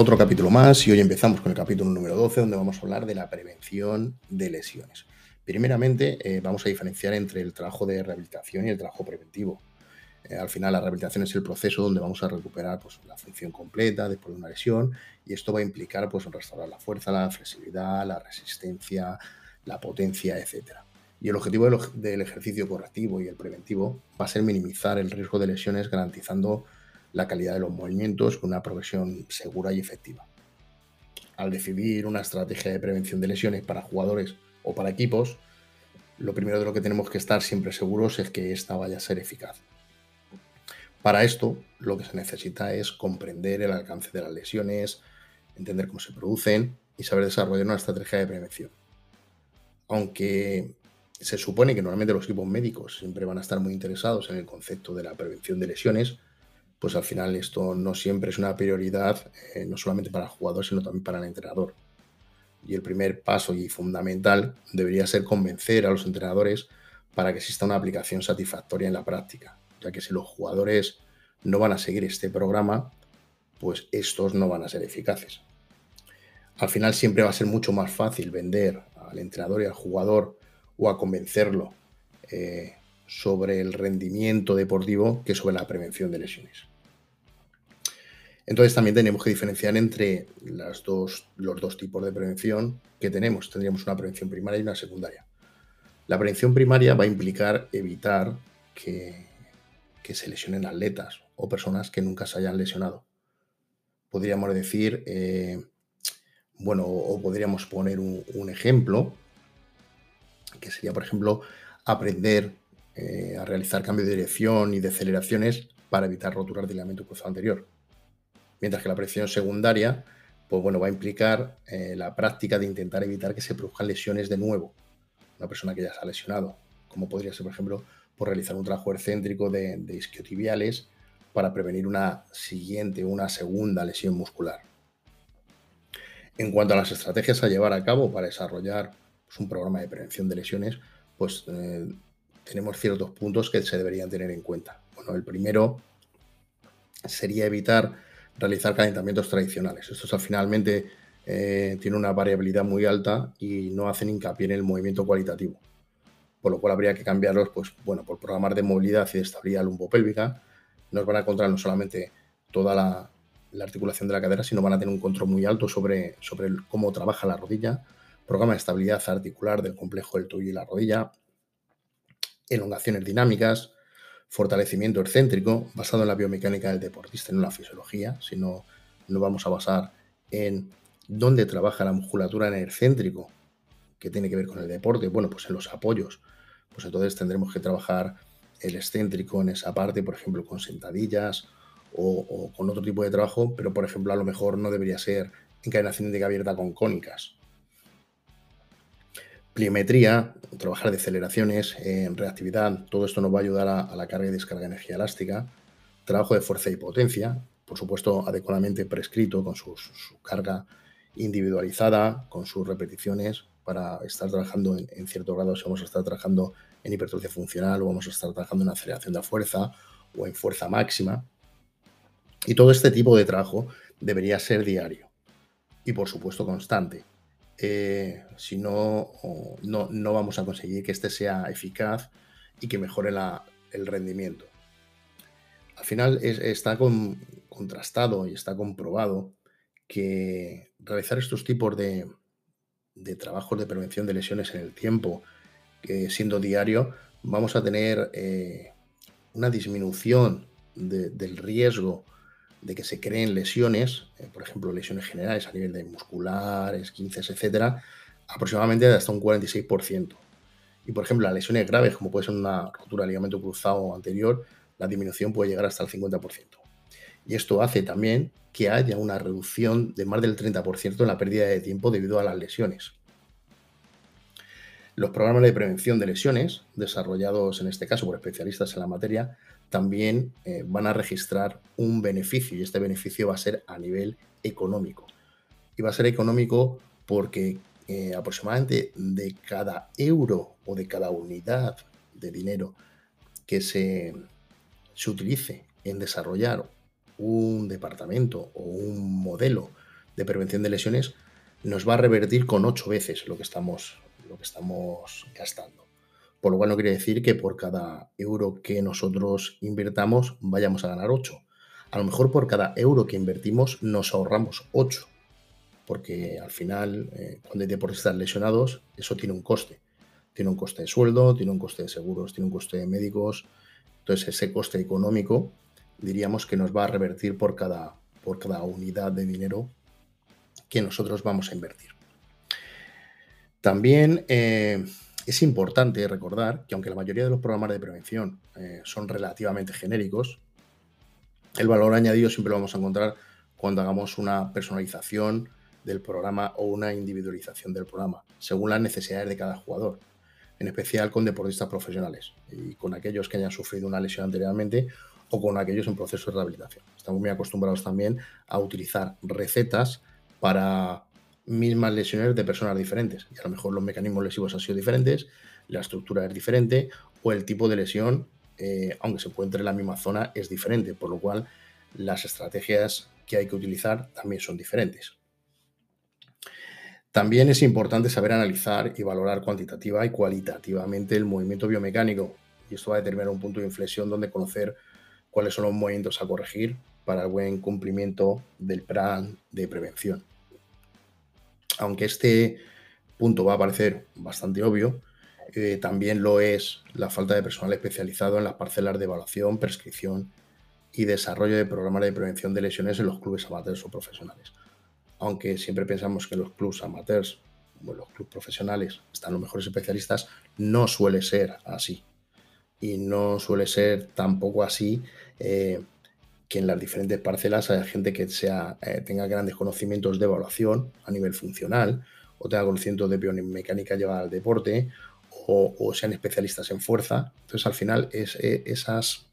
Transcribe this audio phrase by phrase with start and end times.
[0.00, 3.04] Otro capítulo más y hoy empezamos con el capítulo número 12 donde vamos a hablar
[3.04, 5.06] de la prevención de lesiones.
[5.44, 9.60] Primeramente eh, vamos a diferenciar entre el trabajo de rehabilitación y el trabajo preventivo.
[10.22, 13.50] Eh, al final la rehabilitación es el proceso donde vamos a recuperar pues, la función
[13.50, 14.92] completa después de una lesión
[15.26, 19.18] y esto va a implicar pues, restaurar la fuerza, la flexibilidad, la resistencia,
[19.64, 20.74] la potencia, etc.
[21.20, 25.40] Y el objetivo del ejercicio correctivo y el preventivo va a ser minimizar el riesgo
[25.40, 26.66] de lesiones garantizando
[27.12, 30.26] la calidad de los movimientos con una progresión segura y efectiva.
[31.36, 35.38] Al decidir una estrategia de prevención de lesiones para jugadores o para equipos,
[36.18, 39.00] lo primero de lo que tenemos que estar siempre seguros es que esta vaya a
[39.00, 39.56] ser eficaz.
[41.02, 45.00] Para esto, lo que se necesita es comprender el alcance de las lesiones,
[45.56, 48.70] entender cómo se producen y saber desarrollar una estrategia de prevención.
[49.86, 50.72] Aunque
[51.12, 54.44] se supone que normalmente los equipos médicos siempre van a estar muy interesados en el
[54.44, 56.18] concepto de la prevención de lesiones,
[56.78, 60.64] pues al final esto no siempre es una prioridad, eh, no solamente para el jugador,
[60.64, 61.74] sino también para el entrenador.
[62.66, 66.68] Y el primer paso y fundamental debería ser convencer a los entrenadores
[67.14, 70.98] para que exista una aplicación satisfactoria en la práctica, ya que si los jugadores
[71.42, 72.92] no van a seguir este programa,
[73.58, 75.40] pues estos no van a ser eficaces.
[76.58, 80.38] Al final siempre va a ser mucho más fácil vender al entrenador y al jugador
[80.76, 81.72] o a convencerlo
[82.30, 82.77] eh,
[83.08, 86.68] sobre el rendimiento deportivo que sobre la prevención de lesiones.
[88.46, 93.50] Entonces también tenemos que diferenciar entre los dos tipos de prevención que tenemos.
[93.50, 95.26] Tendríamos una prevención primaria y una secundaria.
[96.06, 98.38] La prevención primaria va a implicar evitar
[98.74, 99.26] que,
[100.14, 103.04] se lesionen atletas o personas que nunca se hayan lesionado.
[104.08, 105.62] Podríamos decir, eh,
[106.58, 109.12] bueno, o podríamos poner un, ejemplo,
[110.60, 111.42] que sería, por ejemplo,
[111.84, 112.52] aprender
[112.98, 117.28] eh, a realizar cambio de dirección y de aceleraciones para evitar roturas del ligamento cruzado
[117.28, 117.66] anterior
[118.60, 120.04] Mientras que la prevención secundaria,
[120.48, 124.28] pues bueno, va a implicar eh, la práctica de intentar evitar que se produzcan lesiones
[124.28, 124.72] de nuevo.
[125.38, 126.56] Una persona que ya se ha lesionado,
[126.88, 127.84] como podría ser, por ejemplo,
[128.16, 130.88] por realizar un trabajo excéntrico de, de isquiotibiales
[131.32, 134.60] para prevenir una siguiente, una segunda lesión muscular.
[136.36, 138.92] En cuanto a las estrategias a llevar a cabo para desarrollar
[139.26, 140.78] pues, un programa de prevención de lesiones,
[141.16, 141.86] pues eh,
[142.48, 144.80] tenemos ciertos puntos que se deberían tener en cuenta.
[144.94, 145.80] Bueno, el primero
[147.04, 147.92] sería evitar
[148.38, 149.90] realizar calentamientos tradicionales.
[149.90, 150.86] Estos finalmente
[151.26, 155.58] eh, tienen una variabilidad muy alta y no hacen hincapié en el movimiento cualitativo.
[156.40, 159.64] Por lo cual habría que cambiarlos, pues bueno, por programas de movilidad y de estabilidad
[159.64, 160.42] lumbopélvica.
[160.92, 162.12] Nos van a controlar no solamente
[162.50, 163.10] toda la,
[163.62, 166.92] articulación de la cadera, sino van a tener un control muy alto sobre, sobre cómo
[166.92, 167.82] trabaja la rodilla,
[168.26, 171.10] programa de estabilidad articular del complejo del tobillo y la rodilla,
[172.50, 173.72] elongaciones dinámicas,
[174.28, 178.64] fortalecimiento excéntrico basado en la biomecánica del deportista, no en la fisiología, sino
[179.08, 179.92] no vamos a basar
[180.30, 180.70] en
[181.08, 183.30] dónde trabaja la musculatura en el excéntrico,
[183.98, 186.20] que tiene que ver con el deporte, bueno, pues en los apoyos,
[186.72, 188.14] pues entonces tendremos que trabajar
[188.60, 191.48] el excéntrico en esa parte, por ejemplo, con sentadillas
[191.94, 195.32] o, con otro tipo de trabajo, pero por ejemplo a lo mejor no debería ser
[195.62, 197.34] encadenación de abierta con cónicas,
[199.58, 204.28] pliometría, trabajar de aceleraciones, en reactividad, todo esto nos va a ayudar a, la carga
[204.28, 205.48] y descarga de energía elástica,
[206.04, 209.74] trabajo de fuerza y potencia, por supuesto adecuadamente prescrito con su,
[210.22, 210.64] carga
[211.16, 216.52] individualizada, con sus repeticiones, para estar trabajando en, cierto grado, si vamos a estar trabajando
[216.84, 219.72] en hipertrofia funcional o vamos a estar trabajando en aceleración de fuerza
[220.16, 221.24] o en fuerza máxima.
[222.46, 223.66] Y todo este tipo de trabajo
[223.98, 225.08] debería ser diario
[225.84, 227.02] y por supuesto constante.
[227.60, 229.10] Eh, si no,
[229.62, 232.10] no, vamos a conseguir que este sea eficaz
[232.60, 233.10] y que mejore
[233.72, 234.46] el rendimiento.
[235.76, 236.78] Al final está
[237.48, 239.32] contrastado y está comprobado
[239.86, 242.06] que realizar estos tipos de,
[243.18, 245.22] trabajos de prevención de lesiones en el tiempo,
[245.82, 248.72] que siendo diario, vamos a tener eh,
[249.34, 252.04] una disminución del riesgo
[252.62, 257.20] de que se creen lesiones, eh, por ejemplo, lesiones generales a nivel de musculares, 15,
[257.32, 257.82] etcétera,
[258.26, 260.16] aproximadamente de hasta un 46%.
[260.86, 264.44] Y por ejemplo, las lesiones graves, como puede ser una rotura de ligamento cruzado anterior,
[264.78, 266.58] la disminución puede llegar hasta el 50%.
[267.26, 271.46] Y esto hace también que haya una reducción de más del 30% en la pérdida
[271.46, 272.92] de tiempo debido a las lesiones.
[274.98, 279.38] Los programas de prevención de lesiones, desarrollados en este caso por especialistas en la materia,
[279.70, 284.16] también eh, van a registrar un beneficio y este beneficio va a ser a nivel
[284.42, 285.06] económico.
[285.76, 291.76] Y va a ser económico porque eh, aproximadamente de cada euro o de cada unidad
[292.14, 292.74] de dinero
[293.46, 294.16] que se,
[294.94, 296.68] se utilice en desarrollar
[297.18, 299.70] un departamento o un modelo
[300.16, 301.14] de prevención de lesiones,
[301.62, 303.96] nos va a revertir con ocho veces lo que estamos,
[304.28, 305.86] lo que estamos gastando.
[306.40, 310.88] Por lo cual no quiere decir que por cada euro que nosotros invirtamos vayamos a
[310.88, 311.36] ganar 8.
[311.90, 315.06] A lo mejor por cada euro que invertimos nos ahorramos 8.
[315.86, 319.80] Porque al final, eh, cuando hay deportistas lesionados, eso tiene un coste.
[320.34, 323.46] Tiene un coste de sueldo, tiene un coste de seguros, tiene un coste de médicos.
[324.00, 325.50] Entonces ese coste económico
[325.98, 329.68] diríamos que nos va a revertir por cada, por cada unidad de dinero
[330.68, 331.97] que nosotros vamos a invertir.
[333.68, 334.82] También eh,
[335.26, 339.74] es importante recordar que aunque la mayoría de los programas de prevención eh, son relativamente
[339.74, 340.40] genéricos,
[341.58, 343.14] el valor añadido siempre lo vamos a encontrar
[343.58, 345.50] cuando hagamos una personalización
[345.84, 349.98] del programa o una individualización del programa, según las necesidades de cada jugador,
[350.58, 354.88] en especial con deportistas profesionales y con aquellos que hayan sufrido una lesión anteriormente
[355.28, 356.86] o con aquellos en proceso de rehabilitación.
[356.96, 358.16] Estamos muy acostumbrados también
[358.46, 360.00] a utilizar recetas
[360.40, 361.04] para
[361.48, 363.26] mismas lesiones de personas diferentes.
[363.34, 365.26] Y a lo mejor los mecanismos lesivos han sido diferentes,
[365.68, 366.90] la estructura es diferente
[367.22, 368.28] o el tipo de lesión,
[368.58, 370.94] eh, aunque se encuentre en la misma zona, es diferente.
[370.94, 371.48] Por lo cual
[371.94, 375.12] las estrategias que hay que utilizar también son diferentes.
[377.12, 382.36] También es importante saber analizar y valorar cuantitativa y cualitativamente el movimiento biomecánico.
[382.70, 384.76] Y esto va a determinar un punto de inflexión donde conocer
[385.30, 390.22] cuáles son los movimientos a corregir para el buen cumplimiento del plan de prevención.
[391.78, 392.58] Aunque este
[393.16, 395.00] punto va a parecer bastante obvio,
[395.54, 400.30] eh, también lo es la falta de personal especializado en las parcelas de evaluación, prescripción
[400.92, 404.52] y desarrollo de programas de prevención de lesiones en los clubes amateurs o profesionales.
[405.18, 407.40] Aunque siempre pensamos que los clubes amateurs
[407.84, 410.28] o los clubes profesionales están los mejores especialistas,
[410.58, 412.04] no suele ser así.
[412.80, 415.02] Y no suele ser tampoco así
[415.38, 415.80] eh,
[416.48, 420.92] que en las diferentes parcelas haya gente que sea, eh, tenga grandes conocimientos de evaluación
[421.04, 422.04] a nivel funcional,
[422.38, 424.88] o tenga conocimientos de biomecánica llevada al deporte,
[425.50, 427.32] o, sean especialistas en fuerza.
[427.42, 429.28] Entonces, al final, es, eh, esas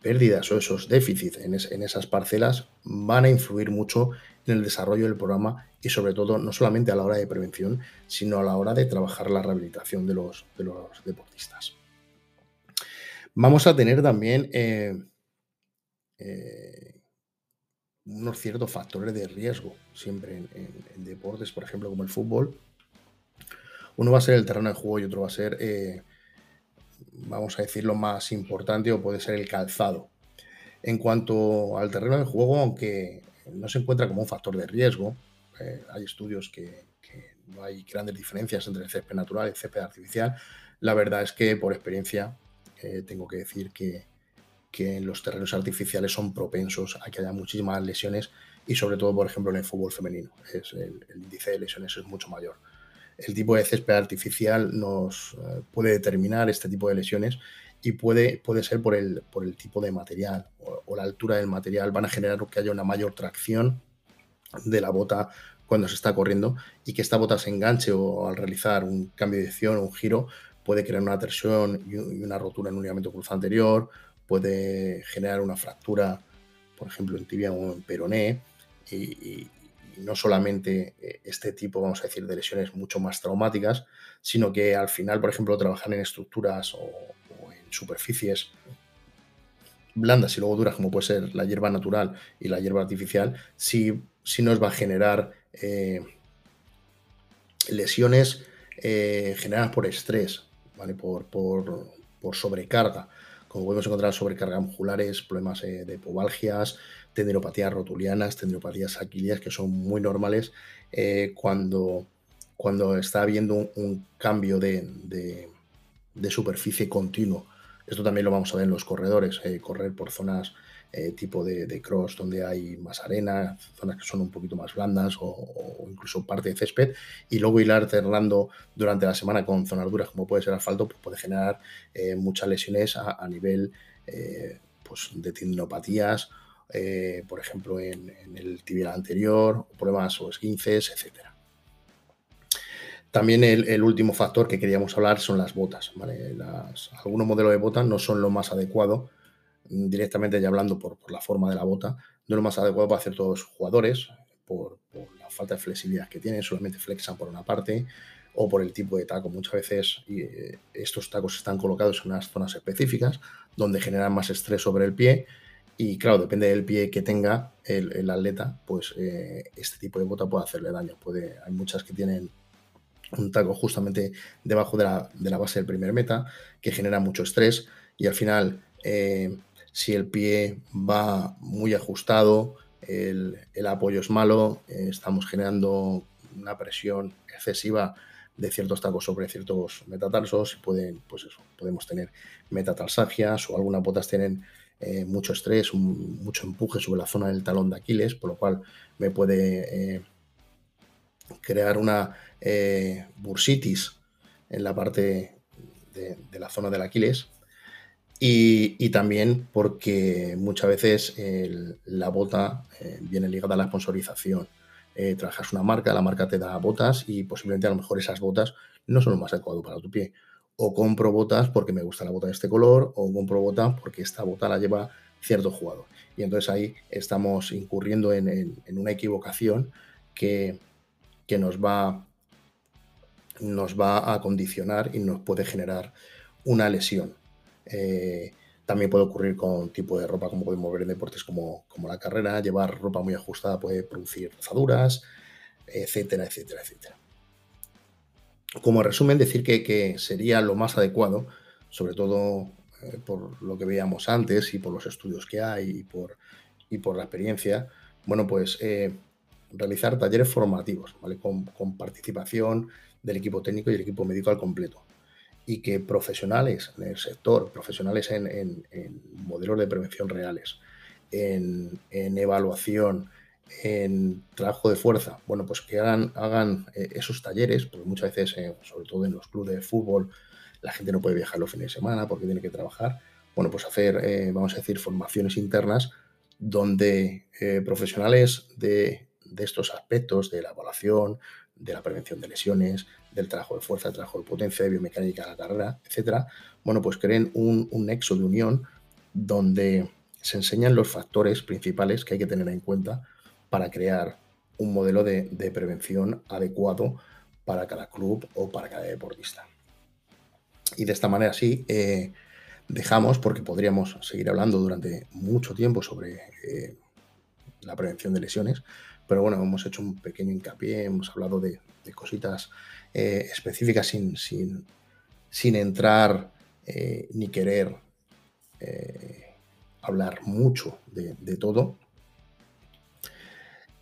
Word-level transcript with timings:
pérdidas 0.00 0.50
o 0.50 0.58
esos 0.58 0.88
déficits 0.88 1.38
en, 1.38 1.82
esas 1.82 2.06
parcelas 2.06 2.68
van 2.84 3.24
a 3.24 3.30
influir 3.30 3.70
mucho 3.70 4.10
en 4.46 4.56
el 4.56 4.64
desarrollo 4.64 5.04
del 5.04 5.16
programa 5.16 5.68
y 5.80 5.90
sobre 5.90 6.12
todo 6.12 6.38
no 6.38 6.52
solamente 6.52 6.90
a 6.90 6.96
la 6.96 7.04
hora 7.04 7.16
de 7.16 7.26
prevención, 7.26 7.80
sino 8.06 8.38
a 8.38 8.42
la 8.42 8.56
hora 8.56 8.74
de 8.74 8.84
trabajar 8.84 9.30
la 9.30 9.42
rehabilitación 9.42 10.06
de 10.06 10.14
los, 10.14 10.44
de 10.58 10.64
los 10.64 11.04
deportistas. 11.04 11.74
Vamos 13.34 13.66
a 13.66 13.76
tener 13.76 14.02
también 14.02 14.50
eh, 14.52 14.94
eh, 16.24 16.94
unos 18.04 18.38
ciertos 18.38 18.70
factores 18.70 19.14
de 19.14 19.26
riesgo 19.26 19.74
siempre 19.94 20.36
en, 20.36 21.04
deportes, 21.04 21.52
por 21.52 21.64
ejemplo, 21.64 21.88
como 21.88 22.02
el 22.02 22.08
fútbol. 22.08 22.56
Uno 23.96 24.10
va 24.10 24.18
a 24.18 24.22
ser 24.22 24.34
el 24.34 24.46
terreno 24.46 24.68
de 24.68 24.74
juego 24.74 24.98
y 24.98 25.04
otro 25.04 25.22
va 25.22 25.26
a 25.28 25.30
ser, 25.30 25.56
eh, 25.60 26.02
vamos 27.12 27.58
a 27.58 27.62
decir, 27.62 27.84
lo 27.84 27.94
más 27.94 28.32
importante 28.32 28.90
o 28.90 29.02
puede 29.02 29.20
ser 29.20 29.34
el 29.34 29.48
calzado. 29.48 30.08
En 30.82 30.98
cuanto 30.98 31.78
al 31.78 31.90
terreno 31.90 32.18
de 32.18 32.24
juego, 32.24 32.58
aunque 32.58 33.22
no 33.52 33.68
se 33.68 33.78
encuentra 33.78 34.08
como 34.08 34.22
un 34.22 34.28
factor 34.28 34.56
de 34.56 34.66
riesgo, 34.66 35.16
eh, 35.60 35.84
hay 35.90 36.04
estudios 36.04 36.48
que, 36.48 36.86
que, 37.00 37.32
no 37.48 37.62
hay 37.62 37.82
grandes 37.82 38.14
diferencias 38.14 38.66
entre 38.66 38.84
el 38.84 38.90
césped 38.90 39.14
natural 39.14 39.46
y 39.46 39.50
el 39.50 39.56
césped 39.56 39.80
artificial. 39.80 40.36
La 40.80 40.94
verdad 40.94 41.22
es 41.22 41.32
que 41.32 41.56
por 41.56 41.72
experiencia 41.72 42.36
tengo 43.06 43.28
que 43.28 43.36
decir 43.36 43.70
que, 43.70 44.06
que 44.72 45.00
los 45.00 45.22
terrenos 45.22 45.52
artificiales 45.52 46.10
son 46.12 46.32
propensos 46.32 46.98
a 47.00 47.10
que 47.10 47.20
haya 47.20 47.32
muchísimas 47.32 47.80
lesiones 47.82 48.30
y 48.66 48.74
sobre 48.74 48.96
todo, 48.96 49.14
por 49.14 49.26
ejemplo, 49.26 49.52
en 49.52 49.58
el 49.58 49.64
fútbol 49.64 49.92
femenino. 49.92 50.30
Es 50.52 50.72
el, 50.72 51.04
índice 51.14 51.52
de 51.52 51.60
lesiones 51.60 51.96
es 51.96 52.04
mucho 52.06 52.28
mayor. 52.28 52.56
El 53.18 53.34
tipo 53.34 53.54
de 53.54 53.64
césped 53.64 53.94
artificial 53.94 54.70
nos 54.72 55.34
eh, 55.34 55.60
puede 55.70 55.90
determinar 55.90 56.48
este 56.48 56.68
tipo 56.68 56.88
de 56.88 56.94
lesiones 56.94 57.38
y 57.82 57.92
puede, 57.92 58.38
puede 58.38 58.62
ser 58.62 58.80
por 58.80 58.94
el, 58.94 59.22
por 59.30 59.44
el 59.44 59.56
tipo 59.56 59.80
de 59.80 59.92
material 59.92 60.46
o, 60.86 60.96
la 60.96 61.02
altura 61.02 61.36
del 61.36 61.48
material. 61.48 61.92
Van 61.92 62.06
a 62.06 62.08
generar 62.08 62.38
que 62.46 62.60
haya 62.60 62.70
una 62.70 62.84
mayor 62.84 63.14
tracción 63.14 63.82
de 64.64 64.80
la 64.80 64.90
bota 64.90 65.30
cuando 65.66 65.88
se 65.88 65.94
está 65.94 66.14
corriendo 66.14 66.56
y 66.84 66.94
que 66.94 67.02
esta 67.02 67.16
bota 67.16 67.38
se 67.38 67.50
enganche 67.50 67.92
o 67.92 68.28
al 68.28 68.36
realizar 68.36 68.84
un 68.84 69.08
cambio 69.14 69.38
de 69.38 69.44
dirección 69.44 69.76
o 69.76 69.82
un 69.82 69.92
giro 69.92 70.28
puede 70.64 70.84
crear 70.84 71.02
una 71.02 71.18
torsión 71.18 71.82
y 71.86 72.22
una 72.22 72.38
rotura 72.38 72.70
en 72.70 72.76
un 72.76 72.82
ligamento 72.82 73.10
cruzado 73.10 73.34
anterior 73.36 73.90
puede 74.32 75.02
generar 75.04 75.42
una 75.42 75.58
fractura, 75.58 76.18
por 76.78 76.88
ejemplo, 76.88 77.18
en 77.18 77.26
tibia 77.26 77.52
o 77.52 77.74
en 77.74 77.82
peroné, 77.82 78.40
y, 78.90 79.46
no 79.98 80.16
solamente 80.16 80.94
eh, 81.02 81.20
este 81.22 81.52
tipo, 81.52 81.82
vamos 81.82 82.00
a 82.00 82.04
decir, 82.04 82.26
de 82.26 82.36
lesiones 82.36 82.74
mucho 82.74 82.98
más 82.98 83.20
traumáticas, 83.20 83.84
sino 84.22 84.50
que 84.50 84.74
al 84.74 84.88
final, 84.88 85.20
por 85.20 85.28
ejemplo, 85.28 85.58
trabajar 85.58 85.92
en 85.92 86.00
estructuras 86.00 86.72
o, 86.72 86.88
en 87.52 87.70
superficies 87.70 88.52
blandas 89.94 90.34
y 90.38 90.40
luego 90.40 90.56
duras, 90.56 90.76
como 90.76 90.90
puede 90.90 91.08
ser 91.08 91.34
la 91.34 91.44
hierba 91.44 91.68
natural 91.68 92.18
y 92.40 92.48
la 92.48 92.58
hierba 92.58 92.80
artificial, 92.80 93.36
sí, 93.54 94.02
nos 94.38 94.62
va 94.62 94.68
a 94.68 94.70
generar 94.70 95.32
eh, 95.52 96.00
lesiones 97.68 98.46
eh, 98.78 99.34
generadas 99.36 99.72
por 99.72 99.84
estrés, 99.84 100.44
¿vale? 100.78 100.94
por, 100.94 101.26
por 101.26 102.34
sobrecarga 102.34 103.10
como 103.52 103.66
podemos 103.66 103.86
encontrar 103.86 104.14
sobrecargas 104.14 104.62
musculares, 104.62 105.20
problemas 105.20 105.62
eh, 105.62 105.84
de 105.84 105.98
pubalgias, 105.98 106.78
tendinopatías 107.12 107.70
rotulianas, 107.70 108.34
tendinopatías 108.34 108.98
aquilias, 108.98 109.40
que 109.40 109.50
son 109.50 109.70
muy 109.70 110.00
normales 110.00 110.52
eh, 110.90 111.32
cuando, 111.34 112.06
cuando 112.56 112.96
está 112.96 113.20
habiendo 113.20 113.70
un, 113.76 114.06
cambio 114.16 114.58
de, 114.58 115.50
superficie 116.30 116.88
continuo. 116.88 117.46
Esto 117.86 118.02
también 118.02 118.24
lo 118.24 118.30
vamos 118.30 118.54
a 118.54 118.56
ver 118.56 118.64
en 118.64 118.70
los 118.70 118.86
corredores, 118.86 119.38
eh, 119.44 119.60
correr 119.60 119.92
por 119.92 120.10
zonas 120.10 120.54
eh, 120.94 121.12
tipo 121.12 121.42
de, 121.42 121.80
cross 121.80 122.16
donde 122.18 122.44
hay 122.44 122.76
más 122.76 123.00
arena, 123.00 123.56
zonas 123.74 123.96
que 123.96 124.04
son 124.04 124.20
un 124.20 124.30
poquito 124.30 124.56
más 124.56 124.74
blandas 124.74 125.16
o, 125.18 125.86
incluso 125.88 126.26
parte 126.26 126.50
de 126.50 126.54
césped, 126.54 126.94
y 127.30 127.38
luego 127.38 127.60
ir 127.60 127.72
alternando 127.72 128.50
durante 128.74 129.06
la 129.06 129.14
semana 129.14 129.46
con 129.46 129.66
zonas 129.66 129.90
duras 129.90 130.10
como 130.10 130.26
puede 130.26 130.42
ser 130.42 130.52
asfalto, 130.52 130.86
pues 130.86 131.00
puede 131.02 131.16
generar 131.16 131.60
eh, 131.94 132.14
muchas 132.14 132.46
lesiones 132.46 132.98
a, 132.98 133.26
nivel 133.26 133.72
eh, 134.06 134.58
pues 134.82 135.12
de 135.14 135.32
tendinopatías, 135.32 136.28
por 137.26 137.40
ejemplo 137.40 137.80
en, 137.80 138.12
el 138.34 138.62
tibial 138.62 138.92
anterior, 138.92 139.66
problemas 139.78 140.20
o 140.20 140.28
esguinces, 140.28 140.90
etc. 140.90 141.20
También 143.10 143.44
el, 143.44 143.82
último 143.82 144.12
factor 144.12 144.46
que 144.46 144.60
queríamos 144.60 144.94
hablar 144.96 145.20
son 145.20 145.38
las 145.38 145.54
botas. 145.54 145.92
algunos 147.02 147.26
modelos 147.26 147.52
de 147.52 147.58
botas 147.58 147.86
no 147.86 147.98
son 147.98 148.20
lo 148.20 148.28
más 148.28 148.52
adecuado 148.52 149.08
directamente 149.72 150.40
ya 150.40 150.48
hablando 150.48 150.78
por, 150.78 150.98
la 151.10 151.20
forma 151.20 151.48
de 151.50 151.56
la 151.56 151.64
bota, 151.64 151.90
no 151.90 152.34
es 152.34 152.36
lo 152.36 152.42
más 152.42 152.58
adecuado 152.58 152.88
para 152.88 153.02
los 153.10 153.42
jugadores, 153.44 154.08
por, 154.46 154.78
la 155.18 155.30
falta 155.30 155.54
de 155.54 155.60
flexibilidad 155.60 156.08
que 156.08 156.20
tienen, 156.20 156.42
solamente 156.42 156.78
flexan 156.78 157.16
por 157.16 157.28
una 157.28 157.42
parte 157.42 157.86
o 158.34 158.48
por 158.48 158.62
el 158.62 158.72
tipo 158.72 158.98
de 158.98 159.04
taco. 159.04 159.28
Muchas 159.30 159.54
veces 159.54 160.04
eh, 160.08 160.58
estos 160.74 161.08
tacos 161.10 161.36
están 161.36 161.58
colocados 161.58 162.02
en 162.04 162.12
unas 162.12 162.28
zonas 162.30 162.54
específicas 162.54 163.20
donde 163.56 163.80
generan 163.80 164.12
más 164.12 164.30
estrés 164.30 164.62
sobre 164.62 164.84
el 164.86 164.94
pie 164.94 165.26
Y 165.76 165.98
claro, 165.98 166.18
depende 166.18 166.48
del 166.48 166.64
pie 166.64 166.90
que 166.90 167.02
tenga 167.02 167.52
el, 167.64 168.08
atleta, 168.10 168.60
pues 168.66 168.94
eh, 168.96 169.44
este 169.56 169.78
tipo 169.78 169.98
de 169.98 170.04
bota 170.04 170.26
puede 170.26 170.44
hacerle 170.44 170.70
daño. 170.70 170.98
Puede, 170.98 171.36
hay 171.44 171.52
muchas 171.52 171.82
que 171.82 171.94
tienen 171.94 172.30
un 173.18 173.30
taco 173.30 173.54
justamente 173.54 174.12
debajo 174.44 174.76
de 174.76 174.84
la, 174.84 175.38
base 175.38 175.58
del 175.58 175.66
primer 175.66 175.92
meta, 175.92 176.26
que 176.60 176.72
genera 176.72 177.00
mucho 177.00 177.22
estrés 177.22 177.66
y 177.96 178.06
al 178.06 178.14
final, 178.14 178.62
eh, 178.82 179.36
si 179.72 179.94
el 179.94 180.06
pie 180.06 180.58
va 180.72 181.36
muy 181.40 181.74
ajustado, 181.74 182.56
el, 182.82 183.38
apoyo 183.66 184.00
es 184.00 184.10
malo, 184.10 184.60
eh, 184.68 184.88
estamos 184.90 185.26
generando 185.26 186.02
una 186.36 186.58
presión 186.58 187.14
excesiva 187.32 187.94
de 188.36 188.50
ciertos 188.50 188.80
tacos 188.80 189.04
sobre 189.04 189.28
ciertos 189.28 189.84
metatarsos 189.86 190.54
y 190.54 190.56
pues 191.06 191.26
podemos 191.58 191.86
tener 191.86 192.10
metatarsagias 192.50 193.48
o 193.50 193.56
algunas 193.56 193.82
botas 193.82 194.08
tienen 194.08 194.44
eh, 194.80 195.04
mucho 195.04 195.32
estrés, 195.32 195.72
mucho 195.74 196.46
empuje 196.46 196.80
sobre 196.80 197.00
la 197.00 197.06
zona 197.06 197.28
del 197.28 197.44
talón 197.44 197.70
de 197.70 197.76
Aquiles, 197.76 198.14
por 198.14 198.30
lo 198.30 198.36
cual 198.36 198.62
me 198.98 199.10
puede 199.10 200.02
crear 201.40 201.78
una 201.78 202.16
eh, 202.40 203.06
bursitis 203.16 203.92
en 204.50 204.64
la 204.64 204.74
parte 204.74 205.38
de, 205.94 206.18
la 206.38 206.48
zona 206.48 206.70
del 206.70 206.82
Aquiles. 206.82 207.28
Y, 208.24 208.90
también 208.90 209.48
porque 209.52 210.36
muchas 210.38 210.68
veces 210.68 211.16
la 211.86 212.08
bota 212.08 212.62
eh, 212.78 213.00
viene 213.00 213.28
ligada 213.28 213.54
a 213.54 213.56
la 213.56 213.64
sponsorización. 213.64 214.46
Eh, 214.94 215.16
trabajas 215.16 215.52
una 215.52 215.64
marca, 215.64 215.92
la 215.92 216.02
marca 216.02 216.28
te 216.28 216.38
da 216.38 216.56
botas 216.58 217.04
y 217.08 217.24
posiblemente 217.24 217.66
a 217.66 217.70
lo 217.70 217.76
mejor 217.76 217.98
esas 217.98 218.20
botas 218.20 218.54
no 218.86 219.02
son 219.02 219.14
lo 219.14 219.18
más 219.18 219.32
adecuado 219.32 219.60
para 219.60 219.80
tu 219.80 219.90
pie. 219.90 220.12
O 220.54 220.72
compro 220.72 221.10
botas 221.10 221.50
porque 221.50 221.72
me 221.72 221.82
gusta 221.82 222.04
la 222.04 222.12
bota 222.12 222.28
de 222.28 222.32
este 222.34 222.48
color, 222.48 222.92
o 222.94 223.12
compro 223.12 223.40
botas 223.40 223.74
porque 223.80 224.02
esta 224.02 224.22
bota 224.22 224.48
la 224.48 224.58
lleva 224.58 224.88
cierto 225.20 225.50
jugador. 225.50 225.86
Y 226.16 226.22
entonces 226.22 226.48
ahí 226.48 226.76
estamos 226.90 227.50
incurriendo 227.50 228.12
en 228.12 228.54
una 228.76 228.92
equivocación 228.92 229.72
que, 230.14 230.60
que 231.26 231.38
nos 231.38 231.58
va, 231.58 232.06
nos 233.40 233.80
va 233.80 234.14
a 234.14 234.20
condicionar 234.20 234.94
y 234.94 235.00
nos 235.00 235.22
puede 235.22 235.44
generar 235.44 235.92
una 236.44 236.70
lesión. 236.70 237.20
Eh, 237.66 238.32
también 238.66 238.90
puede 238.90 239.04
ocurrir 239.04 239.36
con 239.36 239.70
tipo 239.72 239.98
de 239.98 240.06
ropa, 240.06 240.28
como 240.28 240.44
podemos 240.44 240.72
ver 240.72 240.82
en 240.82 240.88
deportes 240.88 241.24
como, 241.24 241.64
como 241.68 241.88
la 241.88 241.98
carrera. 241.98 242.40
Llevar 242.40 242.80
ropa 242.80 243.02
muy 243.02 243.14
ajustada 243.14 243.60
puede 243.60 243.82
producir 243.82 244.30
rozaduras, 244.34 245.02
etcétera, 245.66 246.24
etcétera, 246.24 246.62
etcétera. 246.62 246.96
Como 248.60 248.82
resumen, 248.82 249.18
decir 249.18 249.42
que, 249.42 249.98
sería 249.98 250.40
lo 250.40 250.54
más 250.54 250.76
adecuado, 250.76 251.26
sobre 251.70 251.94
todo 251.94 252.50
eh, 252.82 252.98
por 253.04 253.42
lo 253.42 253.56
que 253.56 253.64
veíamos 253.64 254.08
antes 254.08 254.52
y 254.54 254.58
por 254.58 254.72
los 254.72 254.86
estudios 254.86 255.26
que 255.26 255.40
hay 255.40 255.70
y 255.70 255.84
por, 255.84 256.18
y 256.68 256.78
por 256.78 256.96
la 256.96 257.04
experiencia, 257.04 257.68
bueno, 258.04 258.26
pues 258.26 258.58
eh, 258.60 258.92
realizar 259.52 259.98
talleres 259.98 260.28
formativos, 260.28 260.94
¿vale? 261.00 261.18
Con, 261.18 261.44
participación 261.76 262.68
del 263.02 263.16
equipo 263.16 263.42
técnico 263.42 263.70
y 263.70 263.74
el 263.74 263.80
equipo 263.80 264.04
médico 264.04 264.30
al 264.30 264.38
completo. 264.38 264.82
Y 265.44 265.58
que 265.58 265.80
profesionales 265.80 266.72
en 266.78 266.84
el 266.88 266.96
sector, 266.96 267.50
profesionales 267.50 268.10
en, 268.10 268.64
modelos 269.14 269.58
de 269.58 269.66
prevención 269.66 270.08
reales, 270.08 270.58
en, 271.10 271.80
evaluación, 271.90 273.10
en 273.62 274.24
trabajo 274.34 274.70
de 274.70 274.76
fuerza, 274.76 275.18
bueno, 275.26 275.44
pues 275.44 275.60
que 275.60 275.78
hagan, 275.78 276.66
eh, 276.74 276.88
esos 276.92 277.22
talleres, 277.22 277.66
porque 277.66 277.86
muchas 277.86 278.14
veces, 278.14 278.38
eh, 278.38 278.54
sobre 278.62 278.86
todo 278.86 279.04
en 279.04 279.12
los 279.12 279.28
clubes 279.28 279.54
de 279.54 279.60
fútbol, 279.60 280.10
la 280.62 280.72
gente 280.72 280.92
no 280.92 281.00
puede 281.00 281.16
viajar 281.16 281.38
los 281.38 281.50
fines 281.50 281.66
de 281.66 281.80
semana 281.80 282.06
porque 282.06 282.24
tiene 282.24 282.40
que 282.40 282.50
trabajar. 282.50 283.00
Bueno, 283.34 283.50
pues 283.50 283.64
hacer, 283.64 284.00
eh, 284.04 284.30
vamos 284.32 284.54
a 284.54 284.56
decir, 284.56 284.78
formaciones 284.78 285.36
internas 285.36 285.90
donde 286.38 287.26
profesionales 287.64 288.48
de 288.56 289.06
de 289.34 289.44
estos 289.44 289.72
aspectos 289.74 290.30
de 290.30 290.42
la 290.42 290.50
evaluación, 290.50 291.18
de 291.56 291.72
la 291.72 291.82
prevención 291.82 292.20
de 292.20 292.28
lesiones, 292.28 292.86
del 293.14 293.28
trabajo 293.28 293.54
de 293.54 293.60
fuerza, 293.60 293.88
del 293.88 293.96
trabajo 293.96 294.18
de 294.18 294.24
potencia, 294.24 294.64
de 294.64 294.70
biomecánica 294.70 295.22
de 295.24 295.30
la 295.30 295.36
carrera, 295.36 295.78
etcétera, 295.84 296.26
bueno, 296.64 296.80
pues 296.80 296.96
creen 296.96 297.30
un, 297.34 297.68
nexo 297.72 298.16
de 298.16 298.24
unión 298.24 298.62
donde 299.12 299.90
se 300.20 300.36
enseñan 300.36 300.74
los 300.74 300.88
factores 300.88 301.42
principales 301.42 302.04
que 302.04 302.14
hay 302.14 302.18
que 302.18 302.26
tener 302.26 302.48
en 302.48 302.60
cuenta 302.60 303.02
para 303.50 303.70
crear 303.70 304.18
un 304.58 304.72
modelo 304.72 305.02
de, 305.02 305.50
prevención 305.52 306.22
adecuado 306.28 306.96
para 307.44 307.66
cada 307.66 307.90
club 307.90 308.28
o 308.34 308.48
para 308.48 308.68
cada 308.68 308.84
deportista. 308.84 309.46
Y 310.76 310.84
de 310.84 310.92
esta 310.92 311.08
manera 311.08 311.32
sí, 311.32 311.64
eh, 311.68 312.12
dejamos, 312.68 313.18
porque 313.18 313.42
podríamos 313.42 313.98
seguir 314.00 314.30
hablando 314.30 314.58
durante 314.58 315.06
mucho 315.10 315.54
tiempo 315.54 315.82
sobre 315.82 316.20
eh, 316.44 316.76
la 317.60 317.76
prevención 317.76 318.14
de 318.14 318.20
lesiones, 318.20 318.62
pero 319.12 319.20
bueno, 319.20 319.36
hemos 319.42 319.66
hecho 319.66 319.82
un 319.82 320.00
pequeño 320.00 320.30
hincapié, 320.32 320.84
hemos 320.84 321.10
hablado 321.10 321.38
de, 321.38 321.60
cositas 321.94 322.48
eh, 322.94 323.28
específicas 323.30 323.88
sin, 323.88 324.16
sin, 324.16 325.54
entrar 325.54 326.32
eh, 326.64 327.10
ni 327.12 327.28
querer 327.28 327.76
eh, 328.58 329.34
hablar 329.82 330.22
mucho 330.22 330.78
de, 330.86 331.36
todo. 331.36 331.76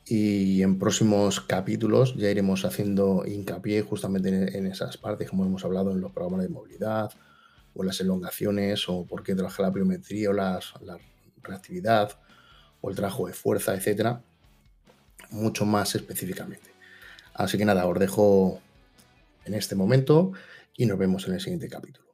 Y 0.05 0.63
en 0.63 0.81
próximos 0.81 1.41
capítulos 1.41 2.17
ya 2.17 2.29
iremos 2.29 2.65
haciendo 2.65 3.23
hincapié 3.25 3.83
justamente 3.83 4.59
en, 4.59 4.67
esas 4.67 4.97
partes, 4.97 5.31
como 5.31 5.45
hemos 5.45 5.65
hablado 5.65 5.93
en 5.93 6.01
los 6.01 6.11
programas 6.11 6.43
de 6.43 6.49
movilidad, 6.49 7.13
o 7.75 7.85
las 7.85 8.01
elongaciones, 8.01 8.89
o 8.89 9.07
por 9.07 9.23
qué 9.23 9.37
trabaja 9.37 9.63
la 9.63 9.73
pliometría, 9.73 10.31
o 10.31 10.33
la 10.33 10.59
reactividad, 11.41 12.19
o 12.81 12.91
el 12.91 12.97
trabajo 12.97 13.29
de 13.29 13.33
fuerza, 13.33 13.77
etcétera 13.77 14.25
mucho 15.31 15.65
más 15.67 15.95
específicamente. 15.95 16.71
Así 17.35 17.57
que 17.59 17.65
nada, 17.65 17.87
os 17.87 17.99
dejo 17.99 18.61
en 19.45 19.55
este 19.55 19.75
momento 19.75 20.33
y 20.77 20.87
nos 20.87 20.99
vemos 20.99 21.27
en 21.27 21.35
el 21.35 21.41
siguiente 21.41 21.69
capítulo. 21.69 22.10